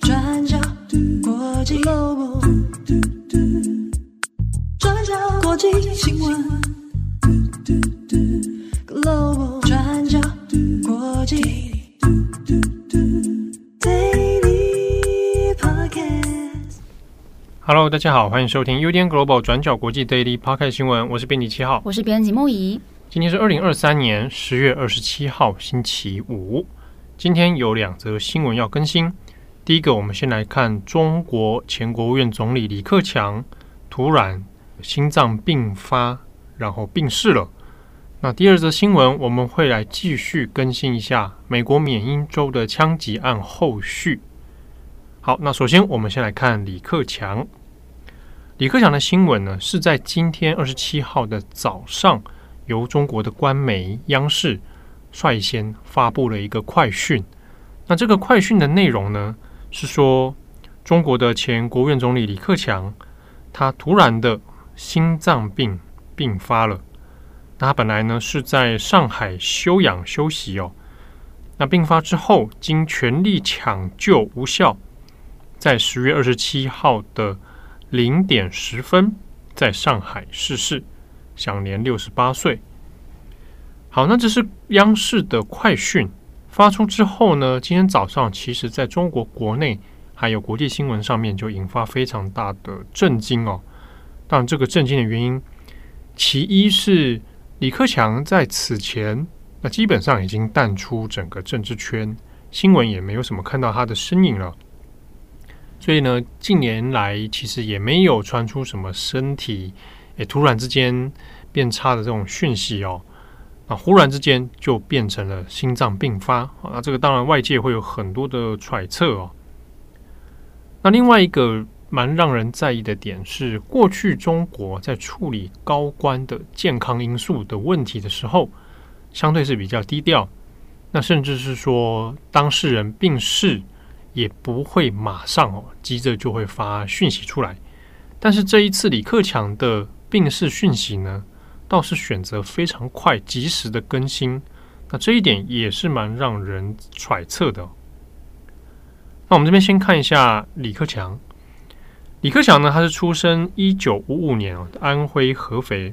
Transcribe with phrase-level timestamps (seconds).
[0.00, 0.58] 转角
[1.22, 2.40] 国际 Global，
[4.78, 5.12] 转角
[5.42, 6.44] 国际新闻
[8.86, 10.18] Global，转角
[10.82, 11.42] 国际
[13.80, 16.78] Daily Podcast。
[17.60, 22.80] Hello，大家好，欢迎收听 UDN Global 转角国际 Daily Podcast 新闻，我是编辑七号，我是编辑木仪。
[23.10, 26.66] 今天是二零二三年十月二十七号，星期五。
[27.18, 29.12] 今天有两则新闻要更新。
[29.64, 33.44] 第一个，我们先来看中国前国务院总理李克强
[33.90, 34.44] 突然
[34.82, 36.20] 心脏病发，
[36.56, 37.50] 然后病逝了。
[38.20, 44.20] 那第二则新闻，我们会来继续更新一下美国缅因州的枪击案后续。
[45.20, 47.44] 好，那首先我们先来看李克强。
[48.58, 52.22] 李克强的新闻呢，是在今天二十七号的早上。
[52.66, 54.60] 由中国的官媒央视
[55.12, 57.24] 率先发布了一个快讯。
[57.86, 59.34] 那这个快讯的内容呢，
[59.70, 60.34] 是说
[60.84, 62.92] 中国的前国务院总理李克强，
[63.52, 64.40] 他突然的
[64.76, 65.78] 心脏病
[66.14, 66.80] 病发了。
[67.58, 70.72] 那他本来呢是在上海休养休息哦。
[71.56, 74.76] 那病发之后，经全力抢救无效，
[75.58, 77.36] 在十月二十七号的
[77.90, 79.16] 零点十分，
[79.54, 80.84] 在上海逝世。
[81.34, 82.60] 享年六十八岁。
[83.98, 86.08] 好，那这是央视的快讯
[86.46, 89.76] 发出之后呢，今天早上其实在中国国内
[90.14, 93.60] 还有国际新闻上面就引发非常大的震惊哦。
[94.28, 95.42] 当然，这个震惊的原因，
[96.14, 97.20] 其一是
[97.58, 99.26] 李克强在此前
[99.62, 102.16] 那基本上已经淡出整个政治圈，
[102.52, 104.54] 新闻也没有什么看到他的身影了。
[105.80, 109.74] 所以呢，近年来其实也没有传出什么身体。
[110.18, 111.12] 诶突然之间
[111.50, 113.00] 变差的这种讯息哦，
[113.68, 119.30] 啊忽然之间就变成了心脏病发，那这个当然外界会有很多的揣测哦。
[120.82, 128.50] 那另外一个蛮让人在意的点是，过去中国在处理高官的健康因素的问题的时候，
[129.12, 130.28] 相对是比较低调，
[130.90, 133.62] 那甚至是说当事人病逝
[134.12, 137.56] 也不会马上哦急着就会发讯息出来，
[138.18, 139.86] 但是这一次李克强的。
[140.10, 141.22] 病逝讯息呢，
[141.68, 144.40] 倒是选择非常快、及时的更新，
[144.90, 147.68] 那这一点也是蛮让人揣测的。
[149.28, 151.20] 那我们这边先看一下李克强。
[152.22, 155.92] 李克强呢，他是出生一九五五年哦，安徽合肥。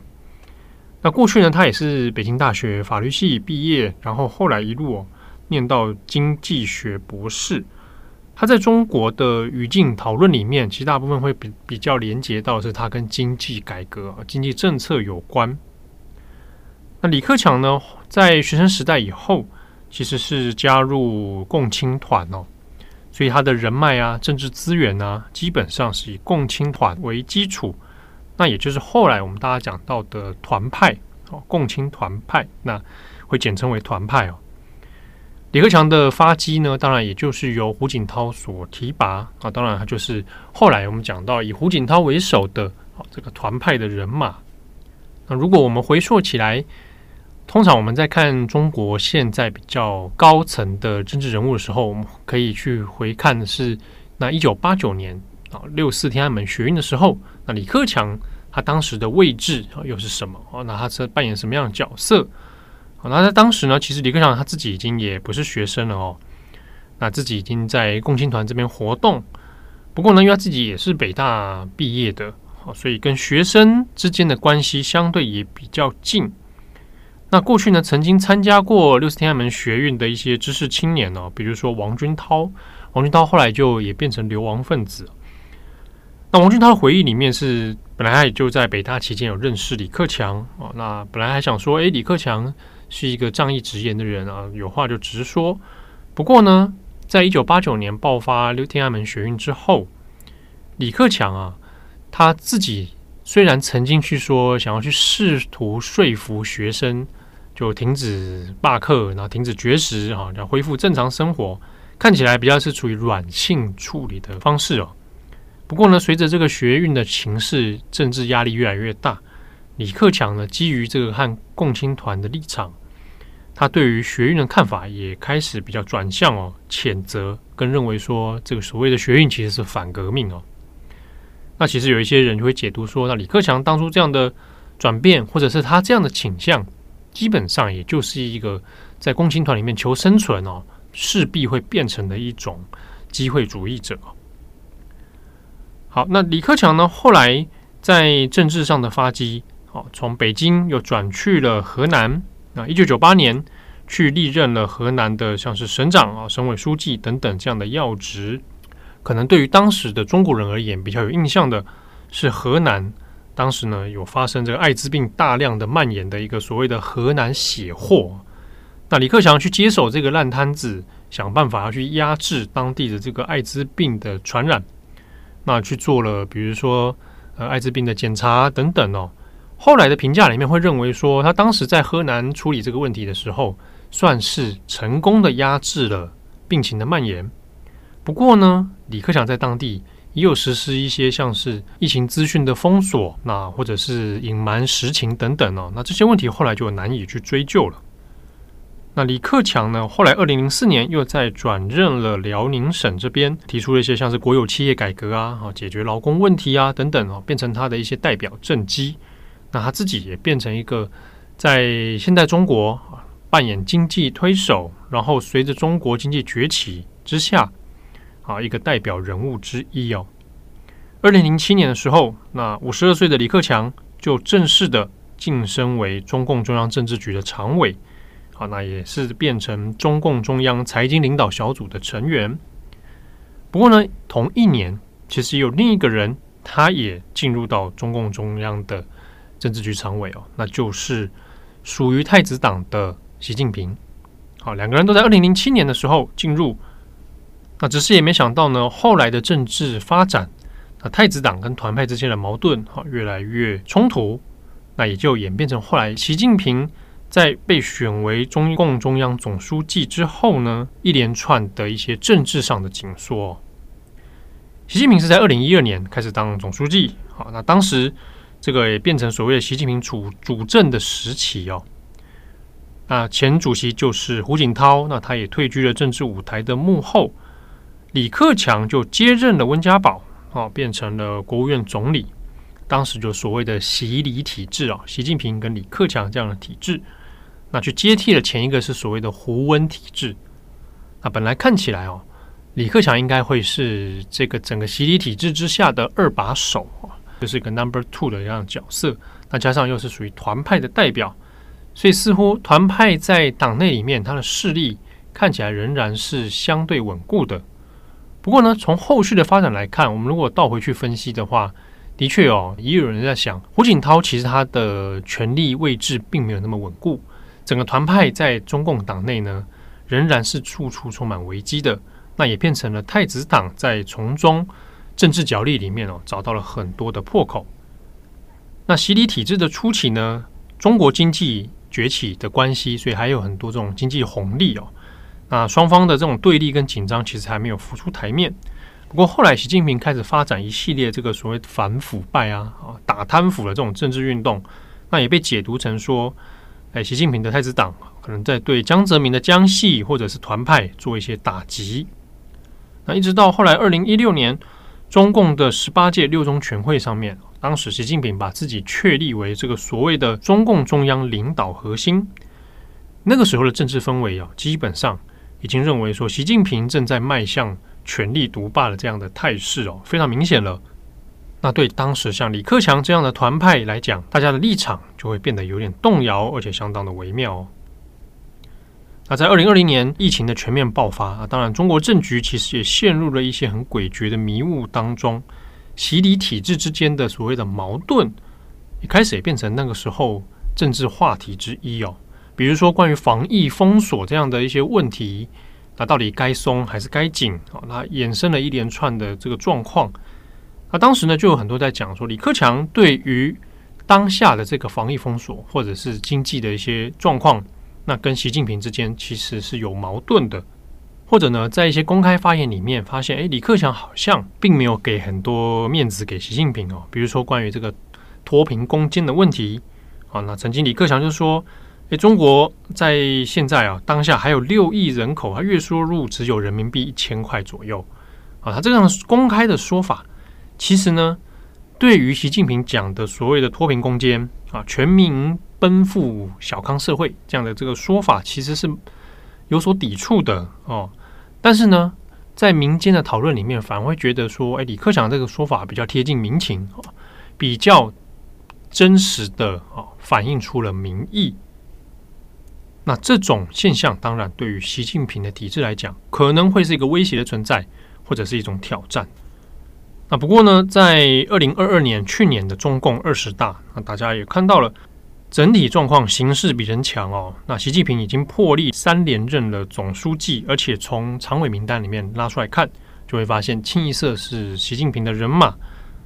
[1.01, 5.05] 那过去呢，他也是北京大学法律系毕业，然后后来一路，
[5.49, 7.63] 念到经济学博士。
[8.33, 15.57] 他在中国的语境讨论里面，其实大部分会比比较连接到是他跟经济改革、经济政策有关。
[17.05, 17.79] 那李克强呢，
[18.09, 19.45] 在学生时代以后，
[19.91, 22.43] 其实是加入共青团哦，
[23.11, 27.75] 所以他的人脉啊、政治资源啊，基本上是以共青团为基础。
[28.37, 30.97] 那也就是后来我们大家讲到的团派
[31.29, 32.81] 哦，共青团派，那
[33.27, 34.35] 会简称为团派哦。
[35.51, 39.51] 李克强的发迹呢，当然也就是由胡锦涛所提拔啊。
[39.51, 42.65] 当然，他就是后来我们讲到以胡锦涛为首的
[42.97, 44.35] 啊这个团派的人马。
[45.27, 46.63] 那如果我们回溯起来，
[47.47, 53.77] 通常我们在看中国现在比较高层的政治人物的时候，我们可以去回看的是
[54.17, 55.19] 那一九八九年
[55.51, 58.17] 啊六四天安门学运的时候，那李克强
[58.51, 60.63] 他当时的位置啊又是什么啊？
[60.63, 62.27] 那他是扮演什么样的角色？
[63.03, 66.17] 那在当时呢，其实李克强他自己已经也不是学生了哦，
[66.97, 69.23] 那自己已经在共青团这边活动。
[69.93, 72.33] 不过呢，因为他自己也是北大毕业的，
[72.73, 76.33] 所以跟学生之间的关系相对也比较近。
[77.29, 82.49] 那过去呢，曾经参加过六四天安门学运的一些知识青年哦，比如说王军涛，
[82.93, 85.07] 王军涛后来就也变成流亡分子。
[86.31, 92.53] 那王军涛的回忆里面是，本来他也就在北大期间有认识李克强哦，那本来还想说，诶，李克强。
[92.87, 95.59] 是一个仗义直言的人啊，有话就直说。
[96.13, 96.71] 不过呢，
[97.07, 99.87] 在一九八九年爆发六天安门学运之后，
[100.77, 101.55] 李克强啊，
[102.11, 102.89] 他自己
[103.23, 107.07] 虽然曾经去说想要去试图说服学生，
[107.55, 111.59] 就停止罢课，然后停止绝食啊，要恢复正常生活，
[111.97, 114.91] 看起来比较是处于软性处理的方式哦。
[115.65, 119.19] 不过呢，随着这个学运的情势，政治压力越来越大。
[119.77, 122.73] 李克强呢，基于这个和共青团的立场，
[123.53, 130.41] 他对于学运的看法也开始比较转向哦，谴责跟认为说这个所谓的学运其实是反革命哦。
[131.57, 134.33] 那其实有一些人就会解读说，那李克强当初这样的
[134.77, 136.65] 转变，或者是他这样的倾向，
[137.15, 138.61] 基本上也就是一个
[138.99, 142.59] 在共青团里面求生存哦，势必会变成的一种
[143.09, 143.97] 机会主义者。
[145.87, 147.47] 好，那李克强呢，后来
[147.81, 152.21] 在政治上的发迹，好，从北京又转去了河南。
[152.53, 153.43] 那一九九八年
[153.87, 158.41] 去历任了河南的像是省长啊、省委书记等等这样的要职。
[159.03, 161.65] 可能对于当时的中国人而言，比较有印象的
[162.11, 162.91] 是河南
[163.35, 168.19] 当时呢有发生这个艾滋病大量的蔓延的一个所谓的河南血祸。
[168.89, 174.63] 那李克强去接手这个烂摊子，想办法要去压制当地的这个艾滋病的传染。
[175.43, 176.95] 那去做了，比如说
[177.35, 179.11] 呃艾滋病的检查等等哦。
[179.57, 183.57] 后来的评价里面会认为说，他当时在河南处理这个问题的时候，
[183.89, 186.11] 算是成功的压制了
[186.47, 187.29] 病情的蔓延。
[188.03, 189.83] 不过呢，李克强在当地
[190.15, 195.71] 也有实施一些像是疫情资讯的封锁，那或者是隐瞒实情等等哦。
[195.75, 197.81] 那这些问题后来就难以去追究了。
[198.93, 208.95] 那李克强呢，后来二零零四年又在转任了辽宁省这边，提出了一些像是国有企业改革啊，啊，解决劳工问题啊等等哦，变成他的一些代表政绩。
[209.51, 210.89] 那他自己也变成一个
[211.35, 212.79] 在现代中国
[213.29, 217.51] 扮演经济推手，然后随着中国经济崛起之下
[218.25, 220.05] 啊，一个代表人物之一哦。
[221.01, 227.75] 二零零七年的时候，那五十二岁的李克强就正式的晋升为中共中央政治局的常委，
[228.33, 232.37] 好，那也是变成中共中央财经领导小组的成员。
[233.51, 238.85] 不过呢，同一年其实有另一个人，他也进入到中共中央的。
[239.37, 241.11] 政治局常委哦，那就是
[241.61, 243.75] 属于太子党的习近平。
[244.39, 246.57] 好，两个人都在二零零七年的时候进入，
[247.59, 250.29] 那只是也没想到呢，后来的政治发展，
[250.83, 254.19] 那太子党跟团派之间的矛盾哈越来越冲突，
[254.75, 256.69] 那也就演变成后来习近平
[257.09, 263.41] 在被选为中共中央总书记之后呢，一连串的一些政治上的紧缩。
[264.67, 267.93] 习近平是在二零一二年开始当总书记，好，那当时。
[268.41, 271.63] 这个也变成所谓的习近平主主政的时期哦。
[272.85, 277.11] 那前主席就是胡锦涛，那他也退居了政治舞台的幕后。
[277.95, 282.05] 李克强就接任了温家宝，哦，变成了国务院总理。
[282.67, 286.81] 当时就所谓的习李体制啊，习近平跟李克强这样的体制，
[287.51, 290.13] 那去接替了前一个是所谓的胡温体制。
[291.01, 292.01] 那本来看起来哦，
[292.55, 296.91] 李克强应该会是这个整个习李体制之下的二把手啊。
[297.21, 298.93] 就是一个 number two 的这样角色，
[299.29, 301.15] 那加上又是属于团派的代表，
[301.73, 304.77] 所以似乎团派在党内里面，他的势力
[305.13, 307.41] 看起来仍然是相对稳固的。
[308.25, 311.53] 不过呢，从后续的发展来看，我们如果倒回去分析的话，
[311.95, 316.99] 的确哦，也有人在想，胡锦涛其实他的权力位置并没有那么稳固，
[317.45, 319.45] 整个团派在中共党内呢，
[319.85, 321.79] 仍然是处处充满危机的。
[322.15, 324.47] 那也变成了太子党在从中。
[324.95, 327.45] 政治角力里面哦，找到了很多的破口。
[328.65, 330.25] 那习李体制的初期呢，
[330.57, 334.65] 中国经济崛起的关系，所以还有很多这种经济红利哦。
[335.29, 338.33] 那双方的这种对立跟紧张，其实还没有浮出台面。
[338.87, 344.43] 不过后来习近平开始发展一系列这个所谓反腐败啊、啊打贪腐的这种政治运动，
[344.89, 346.15] 那也被解读成说，
[346.73, 351.87] 哎，习近平的太子党可能在对江泽民的江系或者是团派做一些打击。
[352.85, 354.37] 那一直到后来二零一六年。
[354.87, 362.07] 中共的十八届六中全会上面，当时习近平把自己确立为这个所谓的中共中央领导核心。
[363.03, 364.97] 那个时候的政治氛围啊，基本上
[365.45, 370.59] 已经认为说，习近平正在迈向权力独霸的这样的态势哦，非常明显了。
[371.39, 377.47] 那对当时像李克强这样的团派来讲，大家的立场就会变得有点动摇，而且相当的微妙哦。
[379.07, 385.21] 那在二零二零年疫情的全面爆发啊，当然中国政局其实也陷入了一些很诡谲的迷雾当中，
[385.75, 388.11] 习李体制之间的所谓的矛盾，
[388.81, 390.23] 一开始也变成那个时候
[390.55, 391.95] 政治话题之一哦。
[392.35, 395.27] 比如说关于防疫封锁这样的一些问题，
[395.77, 397.63] 那到底该松还是该紧啊？
[397.67, 399.91] 那衍生了一连串的这个状况。
[400.71, 403.35] 那当时呢，就有很多在讲说，李克强对于
[403.85, 407.43] 当下的这个防疫封锁或者是经济的一些状况。
[407.87, 410.43] 那跟习近平之间其实是有矛盾的，
[411.05, 416.83] 或者呢，在一些公开发言里面发现，诶，李克强好像并没有给很多面子给习近平哦。
[416.89, 417.71] 比如说关于这个
[418.25, 419.61] 脱贫攻坚的问题
[420.11, 421.45] 啊，那曾经李克强就说，
[421.89, 427.85] 诶，中国在现在啊当下还有六亿人口，他月收入只有人民币一千块左右
[428.41, 430.05] 啊，他这样公开的说法，
[430.57, 431.17] 其实呢，
[431.77, 435.37] 对于习近平讲的所谓的脱贫攻坚啊，全民。
[435.57, 438.69] 奔赴小康社会这样的这个说法，其实是
[439.47, 440.87] 有所抵触的哦。
[441.41, 441.93] 但是呢，
[442.35, 446.67] 在民间的讨论里面，反而会觉得说，哎，李克强这个说法比较贴近民情，
[447.37, 447.91] 比较
[448.69, 451.33] 真实的啊，反映出了民意。
[452.87, 457.65] 那这种现象，当然对于习近平的体制来讲，可能会是一个威胁的存在，
[458.05, 459.07] 或者是一种挑战。
[460.07, 464.71] 那不过呢，在二零二二年去年的中共二十大，那大家也看到了
[465.31, 467.33] 整体状况，形势比人强哦。
[467.47, 472.69] 那习近平已经破例三连任了总书记，而且从常委名单里面拉出来看，
[473.07, 475.55] 就会发现清一色是习近平的人马。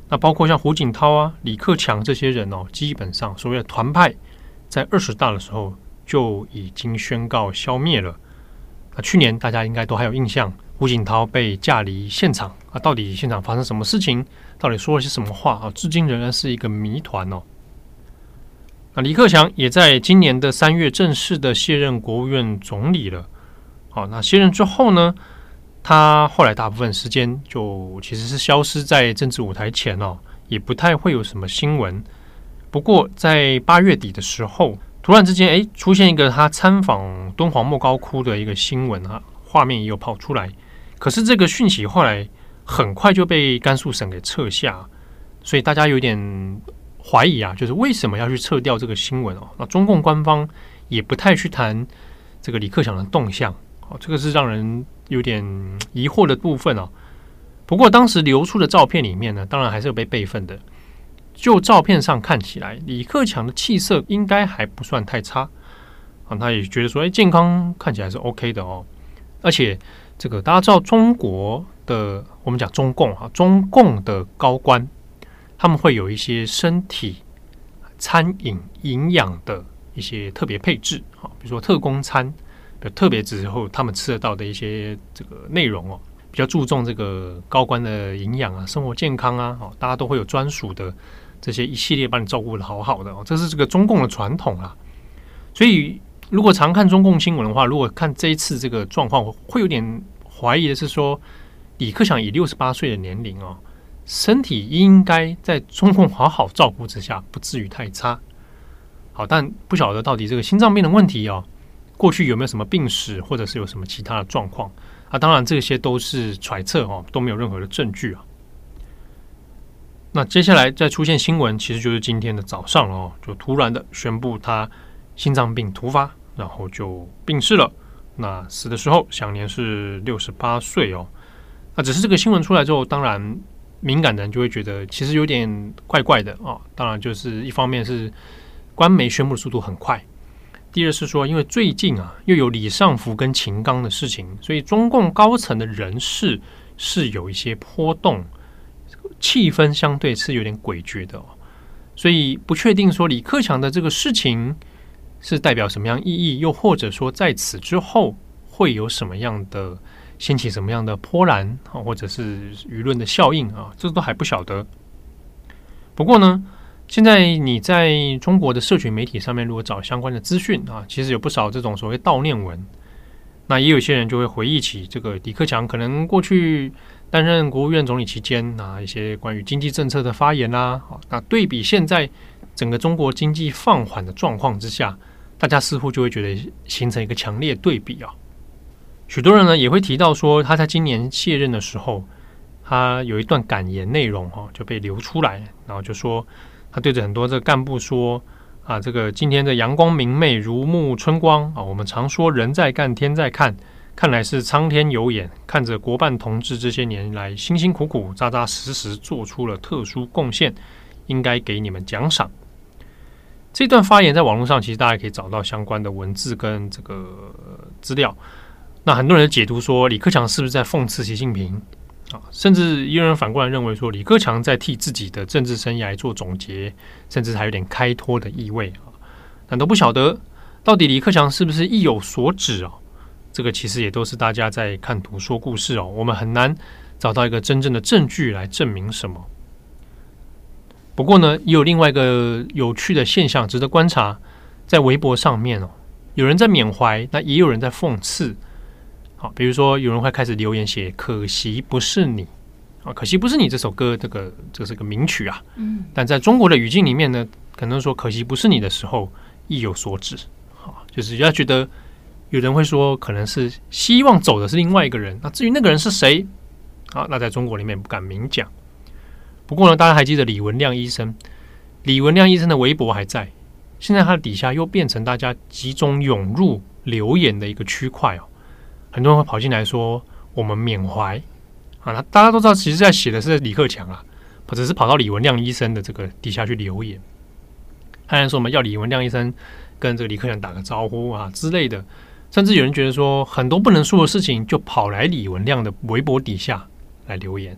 [0.07, 4.15] 那包括像胡锦涛啊、李克强这些人哦，基本上所谓的团派，
[4.69, 5.75] 在二十大的时候
[6.09, 8.15] 就已经宣告消灭了。
[8.95, 10.51] 那去年大家应该都还有印象。
[10.79, 14.25] 胡锦涛被架离现场啊，到底现场发生什么事情？
[14.57, 15.69] 到底说了些什么话啊？
[15.75, 17.43] 至今仍然是一个谜团哦。
[18.93, 23.27] 那李克强也在今年的三月正式的卸任国务院总理了。
[23.89, 25.13] 好，那卸任之后呢，
[25.83, 32.01] 他后来大部分时间就其实是消失在政治舞台前哦，也不太会有什么新闻。
[32.71, 40.49] 不过在八月底的时候，突然之间哎，出现一个他参访敦煌莫高窟的一个新闻啊，画面也有跑出来。
[40.99, 42.27] 可是这个讯息后来
[42.65, 44.85] 很快就被甘肃省给撤下，
[45.43, 46.61] 所以大家有点
[47.03, 49.47] 怀疑啊，就是为什么要去撤掉这个新闻哦？
[49.57, 50.47] 那中共官方
[50.89, 51.87] 也不太去谈
[52.41, 53.51] 这个李克强的动向
[53.87, 55.43] 哦，这个是让人有点
[55.93, 56.89] 疑惑的部分哦。
[57.65, 60.59] 不过当时流出的照片里面呢，当然还是有被备份的。
[61.39, 65.49] 就照片上看起来，李克强的气色应该还不算太差
[66.27, 68.85] 啊，他也觉得说，哎，健康看起来是 OK 的哦，
[69.41, 69.77] 而且。
[70.21, 74.85] 这个大家知道，中国的我们讲中共啊，中共的高官
[75.57, 77.23] 他们会有一些身体
[77.97, 82.33] 餐饮营养的一些特别配置啊，比如说特供餐，
[82.93, 85.97] 特别之后他们吃得到的一些这个内容哦，
[86.29, 90.93] 比较注重这个高官的营养啊、生活健康啊，哦，大家都会有专属的
[91.41, 94.75] 这些一系列把你照顾得好好的哦，这是这个中共的传统啊，
[95.53, 95.99] 所以。
[96.31, 101.19] 如果常看中共新闻的话，如果看这一次这个状况，会有点怀疑的是说，
[101.79, 103.57] 李克强以六十八岁的年龄哦，
[104.05, 108.19] 身体应该在中共好好照顾之下，不至于太差。
[109.11, 111.43] 好，但不晓得到底这个心脏病的问题哦，
[111.97, 114.71] 过去有没有什么病史，或者是有什么其他的状况
[115.09, 115.17] 啊？
[115.17, 118.23] 当然这些都是揣测哦，都没有任何的证据啊。
[120.11, 124.69] 那接下来再出现新闻，其实就是今天的早上哦，就突然的宣布他
[125.15, 126.09] 心脏病突发。
[126.35, 127.69] 然后就病逝了，
[128.15, 131.05] 那死的时候享年是六十八岁哦。
[131.75, 133.37] 那只是这个新闻出来之后，当然
[133.81, 136.55] 敏感的人就会觉得其实有点怪怪的啊。
[136.75, 138.09] 当然就是一方面是
[138.73, 140.01] 官媒宣布的速度很快，
[140.71, 146.39] 第二是说因为最近啊又有李尚福跟秦刚的事情，所以中共高层的人事
[146.77, 148.23] 是有一些波动，
[149.19, 151.25] 气氛相对是有点诡谲的哦。
[151.95, 154.55] 所以不确定说李克强的这个事情。
[155.21, 156.39] 是代表什么样意义？
[156.39, 158.15] 又或者说，在此之后
[158.49, 159.77] 会有什么样的
[160.17, 163.69] 掀起什么样的波澜啊，或者是舆论的效应啊？
[163.75, 164.65] 这都还不晓得。
[165.93, 166.41] 不过呢，
[166.87, 172.65] 现在你在中国的社群媒体上面，如果找相关的资讯啊，其实有不少这种所谓悼念文。
[173.47, 176.71] 那也有些人就会回忆起这个李克强可能过去
[177.09, 180.81] 担任国务院总理期间啊，一些关于经济政策的发言啦。
[180.89, 182.09] 啊，那对比现在
[182.55, 184.97] 整个中国经济放缓的状况之下。
[185.41, 188.11] 大家似乎就会觉得形成一个强烈对比啊，
[189.07, 192.03] 许多人呢也会提到说，他在今年卸任的时候，
[192.61, 196.27] 他有一段感言内容哈就被流出来，然后就说
[196.73, 198.21] 他对着很多这个干部说
[198.65, 203.55] 啊，这个今天的阳光明媚如沐春光啊，我们常说人在干天在看，
[203.99, 210.55] 看来是苍天有眼，看着国办同志这些年来辛辛苦苦、扎扎实实做出了特殊贡献，
[211.07, 212.31] 应该给你们奖赏。
[213.51, 217.05] 这段发言在网络上，其实大家可以找到相关的文字跟这个
[217.81, 218.15] 资料。
[218.85, 221.61] 那很多人解读说，李克强是不是在讽刺习近平
[222.13, 222.23] 啊？
[222.31, 226.73] 甚至也有人反过来认为说，李克强在替自己的政治生涯做总结，
[227.09, 228.95] 甚至还有点开脱的意味啊。
[229.45, 230.17] 但都不晓得
[230.63, 232.71] 到底李克强是不是意有所指啊？
[233.31, 235.85] 这个其实也都是大家在看图说故事哦。
[235.85, 236.55] 我们很难
[236.97, 239.25] 找到一个真正的证据来证明什么。
[240.95, 244.19] 不过呢，也有另外一个有趣的现象值得观察，
[244.67, 245.69] 在微博上面哦，
[246.15, 248.35] 有人在缅怀，那也有人在讽刺。
[249.15, 252.27] 好，比如说有人会开始留言写“可惜不是你”，
[252.83, 255.41] 啊，“可惜不是你”这首歌，这个这是个名曲啊。
[255.55, 255.85] 嗯。
[255.93, 259.09] 但在中国的语境里面呢，可能说“可惜不是你”的时候
[259.47, 260.17] 意有所指，
[260.53, 261.67] 好，就是要觉得
[262.29, 265.19] 有人会说可能是希望走的是另外一个人。
[265.23, 266.25] 那至于那个人是谁？
[266.93, 268.47] 啊，那在中国里面不敢明讲。
[269.45, 271.15] 不过呢，大家还记得李文亮医生？
[271.83, 273.29] 李文亮医生的微博还在，
[273.79, 278.23] 现在他的底下又变成大家集中涌入留言的一个区块哦。
[278.91, 281.17] 很多人会跑进来说：“我们缅怀
[281.81, 284.03] 啊！”那大家都知道，其实在写的是李克强啊，
[284.47, 286.99] 或者是跑到李文亮医生的这个底下去留言。
[288.05, 289.31] 还说我们要李文亮医生
[289.77, 291.85] 跟这个李克强打个招呼啊之类的，
[292.31, 296.67] 甚至有人觉得说很多不能说的事情就跑来李文亮的微博底下
[297.07, 297.57] 来留言，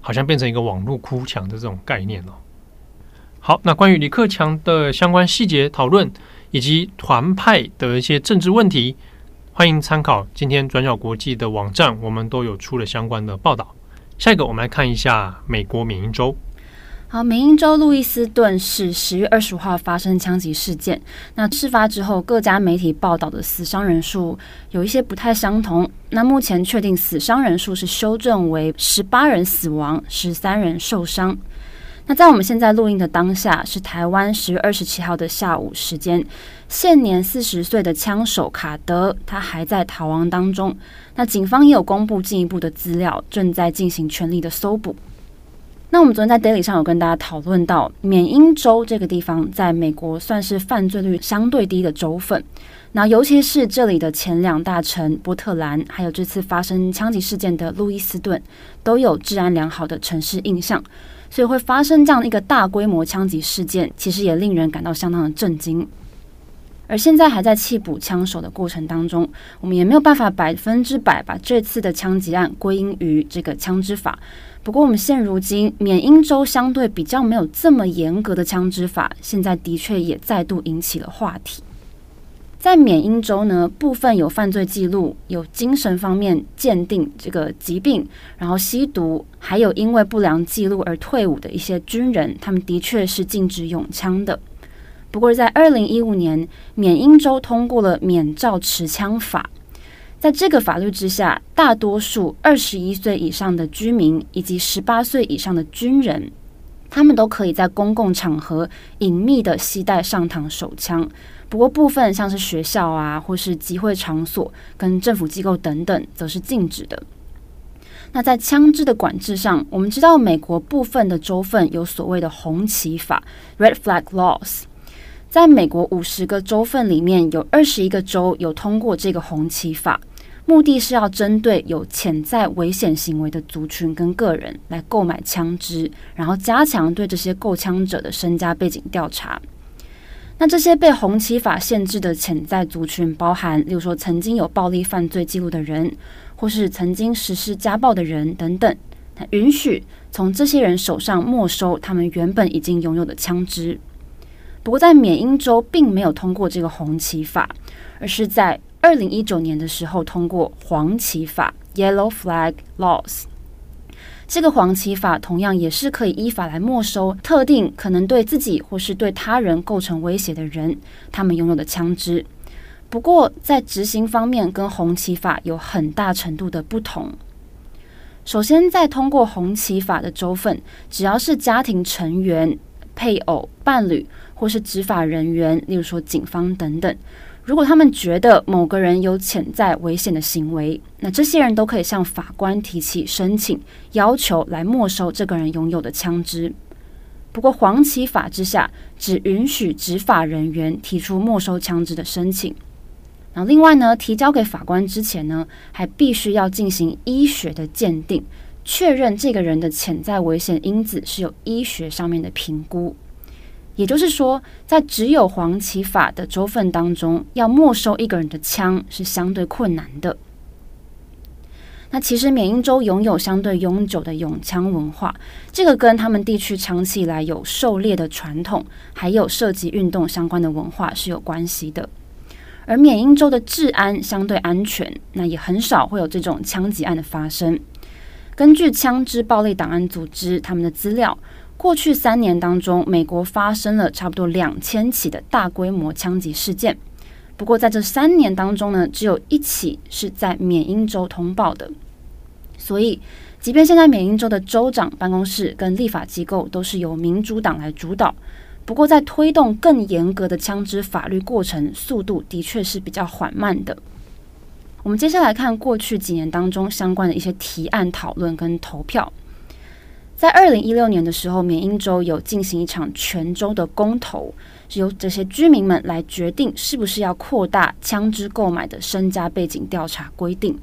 [0.00, 2.32] 好像变成一个网络哭墙的这种概念哦。
[3.40, 6.12] 好，那关于李克强的相关细节讨论
[6.50, 8.94] 以及团派的一些政治问题，
[9.54, 13.74] 欢迎参考今天转角国际的网站，我们都有出了相关的报道。
[14.18, 16.36] 下一个，我们来看一下美国缅因州。
[17.12, 21.02] 好，美英州路易斯顿市十月二十五号发生枪击事件。
[21.34, 24.38] 那事发之后，各家媒体报道的死伤人数
[24.70, 25.90] 有一些不太相同。
[26.10, 31.36] 那目前确定死伤人数是修正为十八人死亡，十三人受伤。
[32.06, 36.24] 那在我们现在录音的当下，是台湾十月二十七号的下午时间。
[36.68, 40.76] 现年四十岁的枪手卡德，他还在逃亡当中。
[41.16, 44.94] 那警方也有公布进一步的资料，正在进行全力的搜捕。
[45.92, 52.44] 那我们昨天在 Daily 上有跟大家讨论到，缅因州这个地方在美国算是犯罪率相对低的州份。
[52.92, 58.40] 那尤其是这里的前两大城波特兰，还有这次发生枪击事件的路易斯顿，
[58.84, 60.80] 都有治安良好的城市印象。
[61.28, 65.86] 所以会发生这样一个大规模枪击事件，其实也令人感到相当的震惊。
[66.86, 69.28] 而现在还在缉捕枪手的过程当中，
[69.60, 74.18] 我们也没有办法百分之百把这次的枪击案归因于这个枪支法。
[74.62, 81.62] 不过，我们现如今缅因州相对比较没有这么严格的枪支法，现在的确也再度引起了话题。
[82.58, 94.38] 在缅因州呢，部分有犯罪记录、有精神方面鉴定这个疾病，然后吸毒，还有因为不良记录而退伍的一些军人，他们的确是禁止拥枪的。
[95.10, 99.48] 不过，在二零一五年，缅因州通过了免照持枪法。
[100.20, 106.30] 在这个法律之下，大多数二十一岁以上的居民以及十八岁以上的军人，
[106.90, 111.08] 他们都可以在公共场合隐秘的携带上膛手枪。
[111.48, 117.02] 不过，部分像是学校啊，或是集会场所跟政府机构等等，则是禁止的。
[118.12, 123.22] 那在枪支的管制上，我们知道美国部分的州份有所谓的红旗法
[123.58, 124.64] （Red Flag Laws）。
[125.30, 129.98] 在美国五十个州份里面，有二十一个州有通过这个红旗法。
[130.50, 139.40] 目的是要针对有潜在危险行为的族群跟个人来购买枪支，然后加强对这些购枪者的身家背景调查。
[140.38, 145.88] 那这些被红旗法限制的潜在族群，包含例如说曾经有暴力犯罪记录的人，
[146.34, 148.76] 或是曾经实施家暴的人等等。
[149.18, 153.78] 那允许从这些人手上没收他们原本已经拥有的枪支。
[154.64, 157.48] 不过，在缅因州并没有通过这个红旗法，
[158.00, 163.24] 而是在二零一九年的时候，通过黄旗法 （Yellow Flag Laws）。
[164.26, 170.78] 这个黄旗法同样也是可以依法来没收特定可能对自己或是对他人构成威胁的人
[171.10, 172.24] 他们拥有的枪支。
[172.88, 177.12] 不过，在执行方面跟红旗法有很大程度的不同。
[178.24, 182.58] 首先，在通过红旗法的州份，只要是家庭成员、
[182.94, 186.96] 配偶、伴侣或是执法人员，例如说警方等等。
[187.50, 193.60] 如果他们觉得某个人有潜在危险的行为，那这些人都可以向法官提起申请，
[193.90, 196.54] 要求来没收这个人拥有的枪支。
[197.32, 202.54] 不过，黄旗法之下，只允许执法人员提出没收枪支的申请。
[203.34, 208.24] 那，另外呢，提交给法官之前呢，还必须要进行医学的鉴定，
[208.64, 212.94] 确认这个人的潜在危险因子是有医学上面的评估。
[213.80, 220.18] 也就是说，在只有黄旗法的州份当中，要没收一个人的枪是相对困难的。
[221.90, 225.14] 那其实缅因州拥有相对悠久的拥枪文化，
[225.50, 228.62] 这个跟他们地区长期以来有狩猎的传统，
[228.92, 231.88] 还有射击运动相关的文化是有关系的。
[232.66, 237.58] 而缅因州的治安相对安全，那也很少会有这种枪击案的发生。
[238.36, 241.16] 根据枪支暴力档案组织他们的资料。
[241.60, 246.74] 过去三年当中，美国发生了差不多两千起的大规模枪击事件。
[247.36, 251.70] 不过，在这三年当中呢，只有一起是在缅因州通报的。
[252.56, 252.98] 所以，
[253.42, 258.14] 即便现在缅因州的州长办公室跟立法机构都是由民主党来主导，
[258.64, 263.76] 不过在推动更严格的枪支法律过程，速度的确是比较缓慢的。
[264.82, 269.12] 我们接下来看过去几年当中相关的一些提案讨论跟投票。
[270.20, 274.34] 在二零一六年的时候，缅因州有进行一场全州的公投，
[274.68, 280.58] 是由这些居民们来决定是不是要扩大枪支购买的身家背景调查规定。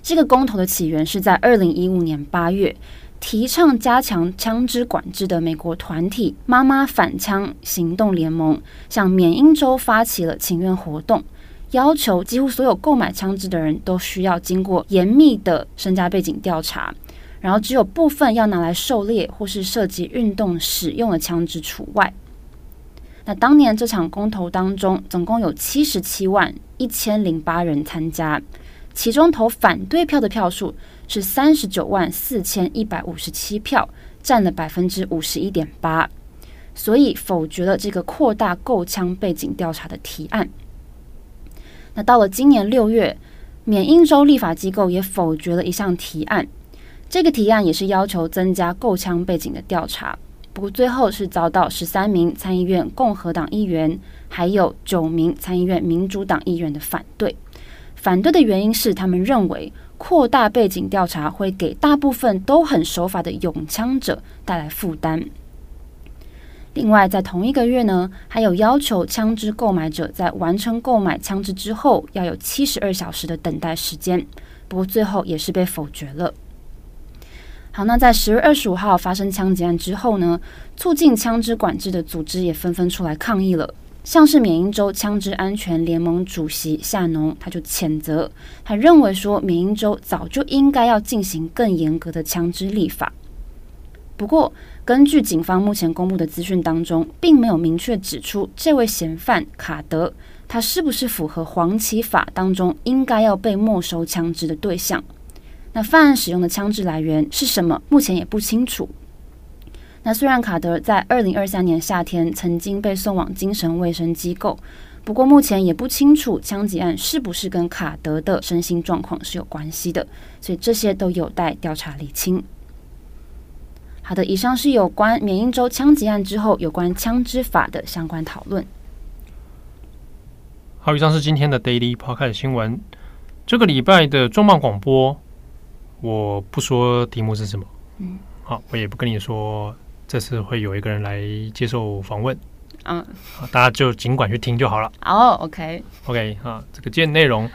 [0.00, 2.76] 这个公投的起源是在二零一五年八月，
[3.18, 11.20] 提倡加强枪支管制的美国团体“妈妈反枪行动联盟”向缅因州发起了请愿活动，
[11.72, 16.94] 要求几乎所有购买枪支的人都需要经过严密的身家背景调查。
[17.40, 22.12] 然后只有部分要拿来狩猎或是涉及运动使用的枪支除外。
[23.24, 28.40] 那当年这场公投当中，总共有七十七万一千零八人参加，
[28.94, 30.74] 其中投反对票的票数
[31.08, 33.88] 是三十九万四千一百五十七票，
[34.22, 36.08] 占了百分之五十一点八，
[36.74, 40.48] 所以否决了这个扩大购枪背景调查的提案。
[41.94, 43.16] 那到了今年六月，
[43.64, 46.46] 缅因州立法机构也否决了一项提案。
[47.08, 50.18] 这个提案也是要求增加购枪背景的调查，
[50.52, 57.34] 不过最后是遭到十三名参议院共和党议员，还有九名参议院民主党议员的反对。
[57.94, 65.24] 反对的原因是他们认为扩大背景调查会给大部分都很守法的拥枪者带来负担。
[66.74, 74.26] 另外，在同一个月呢，还有要求枪支购买者在完成购买枪支之后要有七十二小时的等待时间，
[74.68, 76.34] 不过最后也是被否决了。
[77.76, 80.40] 好，那在十月二十五号发生枪击案之后呢，
[80.78, 83.74] 促进枪支管制的组织也纷纷出来抗议了。
[84.02, 88.30] 像是缅因州枪支安全联盟主席夏农，他就谴责，
[88.64, 93.12] 他认为说缅因州早就应该要进行更严格的枪支立法。
[94.16, 94.50] 不过，
[94.82, 100.10] 根据警方目前公布的资讯当中，并没有明确指出这位嫌犯卡德
[100.48, 105.04] 他是不是符合黄旗法当中应该要被没收枪支的对象。
[105.76, 107.82] 那犯案使用的枪支来源是什么？
[107.90, 108.88] 目前也不清楚。
[110.04, 114.58] 那虽然卡德在二零二三年夏天曾经被送往精神卫生机构，
[115.04, 120.06] 不过目前也不清楚枪击案是不是跟卡德的身心状况是有关系的，
[120.40, 122.42] 所以这些都有待调查理清。
[124.00, 128.64] 好的，以上是有关缅因州枪击案之后有关枪支法的相关讨论。
[130.78, 132.80] 好，以上是今天的 Daily Podcast 新闻。
[133.44, 135.20] 这个礼拜的重磅广播。
[136.00, 137.64] 我不说题目是什么，
[137.98, 139.74] 嗯，好，我也不跟你说
[140.06, 141.20] 这次会有一个人来
[141.54, 142.36] 接受访问，
[142.84, 143.04] 嗯，
[143.50, 144.92] 大家就尽管去听就好了。
[145.04, 147.50] 哦，OK，OK，啊，这个节目内容，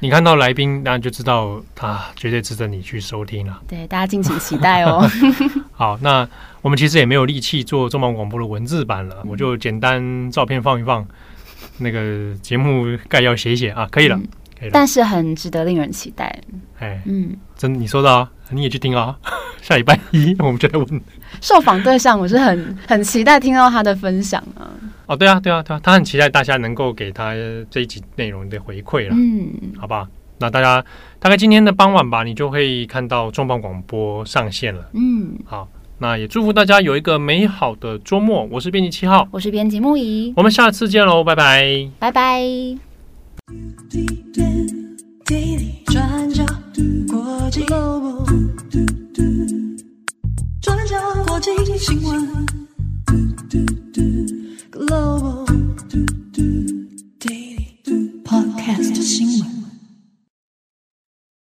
[0.00, 3.62] 你看到来宾，当然就知道他绝对值得你去收听了。
[3.68, 5.08] 对，大家敬请期待哦。
[5.72, 6.28] 好，那
[6.60, 11.06] 我们其实也没有力气做重磅广播的文字版了，嗯，我就简单照片放一放，
[11.78, 14.16] 那个节目概要写一写啊，可以了。
[14.16, 14.28] 嗯
[14.72, 16.40] 但是很值得令人期待，
[16.78, 19.16] 哎，嗯，真你说的啊，你也去听啊，
[19.62, 21.00] 下礼拜一我们就来问。
[21.40, 24.70] 受访对象，我是很很期待听到他的分享啊。
[25.06, 27.34] 哦，对啊，对啊，对啊，他很期待大家能够给他
[27.70, 30.82] 这一集内容的回馈了，嗯，好吧，那大家
[31.18, 38.44] 大概今天的傍晚吧，你就会看到重磅广播上线了，嗯，好，那也祝福大家有一个美好的周末。
[38.50, 42.93] 我是编辑七号，我是编辑木仪，我们下次见喽，拜拜，拜拜。
[45.86, 46.46] 转角
[47.06, 48.24] 国际 Global，
[50.62, 52.46] 转角国际新闻。
[54.72, 55.44] Global
[58.24, 59.63] Podcast 新闻。